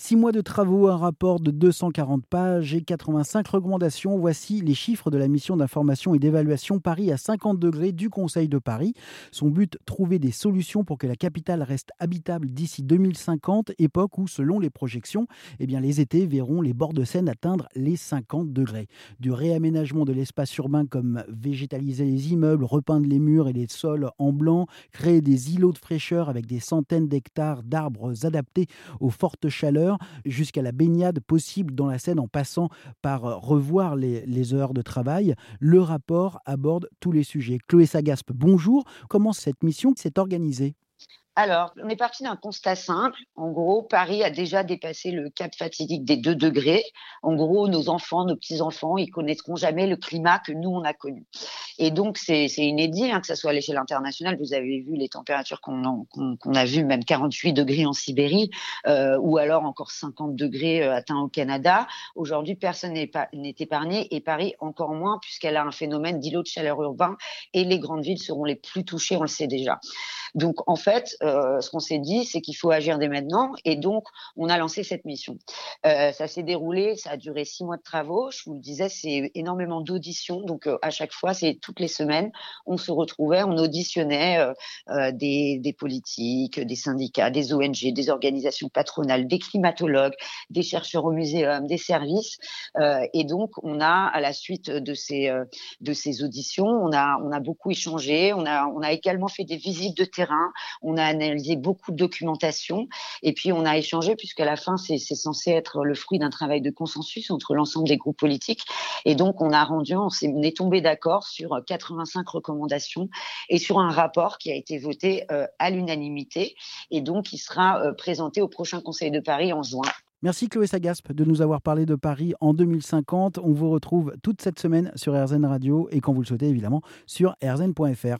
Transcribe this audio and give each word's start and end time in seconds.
Six 0.00 0.14
mois 0.14 0.30
de 0.30 0.40
travaux, 0.40 0.86
un 0.86 0.96
rapport 0.96 1.40
de 1.40 1.50
240 1.50 2.24
pages 2.24 2.72
et 2.72 2.82
85 2.82 3.48
recommandations. 3.48 4.16
Voici 4.16 4.60
les 4.60 4.72
chiffres 4.72 5.10
de 5.10 5.18
la 5.18 5.26
mission 5.26 5.56
d'information 5.56 6.14
et 6.14 6.20
d'évaluation 6.20 6.78
Paris 6.78 7.10
à 7.10 7.16
50 7.16 7.58
degrés 7.58 7.90
du 7.90 8.08
Conseil 8.08 8.48
de 8.48 8.58
Paris. 8.58 8.94
Son 9.32 9.48
but, 9.48 9.76
trouver 9.86 10.20
des 10.20 10.30
solutions 10.30 10.84
pour 10.84 10.98
que 10.98 11.08
la 11.08 11.16
capitale 11.16 11.64
reste 11.64 11.90
habitable 11.98 12.48
d'ici 12.48 12.84
2050, 12.84 13.72
époque 13.80 14.18
où, 14.18 14.28
selon 14.28 14.60
les 14.60 14.70
projections, 14.70 15.26
eh 15.58 15.66
bien, 15.66 15.80
les 15.80 16.00
étés 16.00 16.26
verront 16.26 16.62
les 16.62 16.74
bords 16.74 16.94
de 16.94 17.02
Seine 17.02 17.28
atteindre 17.28 17.68
les 17.74 17.96
50 17.96 18.52
degrés. 18.52 18.86
Du 19.18 19.32
réaménagement 19.32 20.04
de 20.04 20.12
l'espace 20.12 20.56
urbain 20.58 20.86
comme 20.86 21.24
végétaliser 21.28 22.04
les 22.04 22.32
immeubles, 22.32 22.64
repeindre 22.64 23.08
les 23.08 23.18
murs 23.18 23.48
et 23.48 23.52
les 23.52 23.66
sols 23.68 24.08
en 24.18 24.32
blanc, 24.32 24.68
créer 24.92 25.20
des 25.22 25.54
îlots 25.54 25.72
de 25.72 25.78
fraîcheur 25.78 26.28
avec 26.28 26.46
des 26.46 26.60
centaines 26.60 27.08
d'hectares 27.08 27.64
d'arbres 27.64 28.24
adaptés 28.24 28.68
aux 29.00 29.10
fortes 29.10 29.48
chaleurs, 29.48 29.87
jusqu'à 30.24 30.62
la 30.62 30.72
baignade 30.72 31.20
possible 31.20 31.74
dans 31.74 31.86
la 31.86 31.98
Seine 31.98 32.20
en 32.20 32.28
passant 32.28 32.68
par 33.02 33.24
euh, 33.24 33.36
revoir 33.36 33.96
les, 33.96 34.54
heures 34.54 34.74
de 34.74 34.82
travail. 34.82 35.34
Le 35.60 35.80
rapport 35.80 36.40
aborde 36.44 36.88
tous 37.00 37.12
les 37.12 37.24
sujets. 37.24 37.58
Chloé 37.68 37.86
Sagaspe, 37.86 38.32
bonjour. 38.32 38.84
Comment 39.08 39.32
cette 39.32 39.62
mission 39.62 39.92
s'est 39.96 40.18
organisée? 40.18 40.74
Alors, 41.38 41.72
on 41.80 41.88
est 41.88 41.94
parti 41.94 42.24
d'un 42.24 42.34
constat 42.34 42.74
simple. 42.74 43.16
En 43.36 43.52
gros, 43.52 43.82
Paris 43.84 44.24
a 44.24 44.30
déjà 44.30 44.64
dépassé 44.64 45.12
le 45.12 45.30
cap 45.30 45.54
fatidique 45.56 46.04
des 46.04 46.16
2 46.16 46.34
degrés. 46.34 46.82
En 47.22 47.36
gros, 47.36 47.68
nos 47.68 47.90
enfants, 47.90 48.24
nos 48.24 48.34
petits-enfants, 48.34 48.98
ils 48.98 49.08
connaîtront 49.08 49.54
jamais 49.54 49.86
le 49.86 49.94
climat 49.94 50.40
que 50.40 50.50
nous, 50.50 50.68
on 50.68 50.82
a 50.82 50.94
connu. 50.94 51.26
Et 51.78 51.92
donc, 51.92 52.18
c'est 52.18 52.48
inédit, 52.56 53.12
hein, 53.12 53.20
que 53.20 53.28
ce 53.28 53.36
soit 53.36 53.50
à 53.50 53.52
l'échelle 53.52 53.76
internationale. 53.76 54.36
Vous 54.40 54.52
avez 54.52 54.80
vu 54.80 54.96
les 54.96 55.08
températures 55.08 55.60
qu'on 55.60 56.06
qu 56.12 56.56
a 56.56 56.64
vues, 56.64 56.84
même 56.84 57.04
48 57.04 57.52
degrés 57.52 57.86
en 57.86 57.92
Sibérie, 57.92 58.50
euh, 58.88 59.16
ou 59.20 59.38
alors 59.38 59.62
encore 59.64 59.92
50 59.92 60.34
degrés 60.34 60.82
euh, 60.82 60.92
atteints 60.92 61.20
au 61.20 61.28
Canada. 61.28 61.86
Aujourd'hui, 62.16 62.56
personne 62.56 62.94
n'est 62.94 63.54
épargné, 63.60 64.12
et 64.12 64.20
Paris 64.20 64.54
encore 64.58 64.92
moins, 64.92 65.20
puisqu'elle 65.22 65.56
a 65.56 65.62
un 65.62 65.70
phénomène 65.70 66.18
d'îlot 66.18 66.42
de 66.42 66.48
chaleur 66.48 66.82
urbain, 66.82 67.16
et 67.54 67.62
les 67.62 67.78
grandes 67.78 68.02
villes 68.02 68.18
seront 68.18 68.44
les 68.44 68.56
plus 68.56 68.84
touchées, 68.84 69.14
on 69.16 69.22
le 69.22 69.28
sait 69.28 69.46
déjà. 69.46 69.78
Donc, 70.34 70.68
en 70.68 70.76
fait, 70.76 71.16
euh, 71.22 71.27
ce 71.60 71.70
qu'on 71.70 71.80
s'est 71.80 71.98
dit, 71.98 72.24
c'est 72.24 72.40
qu'il 72.40 72.56
faut 72.56 72.70
agir 72.70 72.98
dès 72.98 73.08
maintenant. 73.08 73.52
Et 73.64 73.76
donc, 73.76 74.04
on 74.36 74.48
a 74.48 74.58
lancé 74.58 74.82
cette 74.82 75.04
mission. 75.04 75.38
Euh, 75.86 76.12
ça 76.12 76.26
s'est 76.26 76.42
déroulé, 76.42 76.96
ça 76.96 77.10
a 77.10 77.16
duré 77.16 77.44
six 77.44 77.64
mois 77.64 77.76
de 77.76 77.82
travaux. 77.82 78.30
Je 78.30 78.42
vous 78.46 78.54
le 78.54 78.60
disais, 78.60 78.88
c'est 78.88 79.30
énormément 79.34 79.80
d'auditions. 79.80 80.40
Donc, 80.42 80.66
euh, 80.66 80.78
à 80.82 80.90
chaque 80.90 81.12
fois, 81.12 81.34
c'est 81.34 81.58
toutes 81.60 81.80
les 81.80 81.88
semaines, 81.88 82.30
on 82.66 82.76
se 82.76 82.90
retrouvait, 82.90 83.42
on 83.42 83.56
auditionnait 83.56 84.38
euh, 84.38 84.52
euh, 84.90 85.12
des, 85.12 85.74
politiques, 85.78 86.60
des 86.60 86.76
syndicats, 86.76 87.30
des 87.30 87.52
ONG, 87.52 87.92
des 87.92 88.10
organisations 88.10 88.68
patronales, 88.68 89.26
des 89.26 89.38
climatologues, 89.38 90.14
des 90.50 90.62
chercheurs 90.62 91.04
au 91.04 91.12
muséum, 91.12 91.66
des 91.66 91.78
services. 91.78 92.38
Euh, 92.78 93.06
et 93.14 93.24
donc, 93.24 93.50
on 93.62 93.80
a, 93.80 94.10
à 94.12 94.20
la 94.20 94.32
suite 94.32 94.70
de 94.70 94.94
ces, 94.94 95.30
de 95.80 95.92
ces 95.92 96.22
auditions, 96.22 96.66
on 96.66 96.92
a, 96.92 97.18
on 97.22 97.32
a 97.32 97.40
beaucoup 97.40 97.70
échangé. 97.70 98.32
On 98.32 98.46
a, 98.46 98.66
on 98.66 98.80
a 98.80 98.92
également 98.92 99.28
fait 99.28 99.44
des 99.44 99.56
visites 99.56 99.96
de 99.96 100.04
terrain. 100.04 100.52
On 100.82 100.96
a 100.96 101.04
analysé 101.22 101.56
beaucoup 101.56 101.92
de 101.92 101.96
documentation 101.96 102.88
et 103.22 103.32
puis 103.32 103.52
on 103.52 103.64
a 103.64 103.76
échangé 103.76 104.16
puisqu'à 104.16 104.44
la 104.44 104.56
fin 104.56 104.76
c'est 104.76 104.98
censé 104.98 105.50
être 105.50 105.84
le 105.84 105.94
fruit 105.94 106.18
d'un 106.18 106.30
travail 106.30 106.60
de 106.60 106.70
consensus 106.70 107.30
entre 107.30 107.54
l'ensemble 107.54 107.88
des 107.88 107.96
groupes 107.96 108.18
politiques 108.18 108.64
et 109.04 109.14
donc 109.14 109.40
on 109.40 109.50
a 109.50 109.64
rendu, 109.64 109.94
on, 109.94 110.08
est, 110.08 110.60
on 110.60 110.68
tombé 110.68 110.80
d'accord 110.80 111.26
sur 111.26 111.60
85 111.66 112.28
recommandations 112.28 113.08
et 113.48 113.58
sur 113.58 113.78
un 113.78 113.90
rapport 113.90 114.38
qui 114.38 114.50
a 114.50 114.54
été 114.54 114.78
voté 114.78 115.24
euh, 115.30 115.46
à 115.58 115.70
l'unanimité 115.70 116.56
et 116.90 117.00
donc 117.00 117.26
qui 117.26 117.38
sera 117.38 117.82
euh, 117.82 117.92
présenté 117.92 118.40
au 118.40 118.48
prochain 118.48 118.80
Conseil 118.80 119.10
de 119.10 119.20
Paris 119.20 119.52
en 119.52 119.62
juin. 119.62 119.82
Merci 120.22 120.48
Chloé 120.48 120.66
Sagaspe 120.66 121.12
de 121.12 121.24
nous 121.24 121.42
avoir 121.42 121.62
parlé 121.62 121.86
de 121.86 121.94
Paris 121.94 122.34
en 122.40 122.52
2050. 122.52 123.38
On 123.38 123.52
vous 123.52 123.70
retrouve 123.70 124.12
toute 124.22 124.42
cette 124.42 124.58
semaine 124.58 124.90
sur 124.96 125.14
RZN 125.14 125.44
Radio 125.44 125.88
et 125.92 126.00
quand 126.00 126.12
vous 126.12 126.22
le 126.22 126.26
souhaitez 126.26 126.48
évidemment 126.48 126.82
sur 127.06 127.36
rzn.fr. 127.42 128.18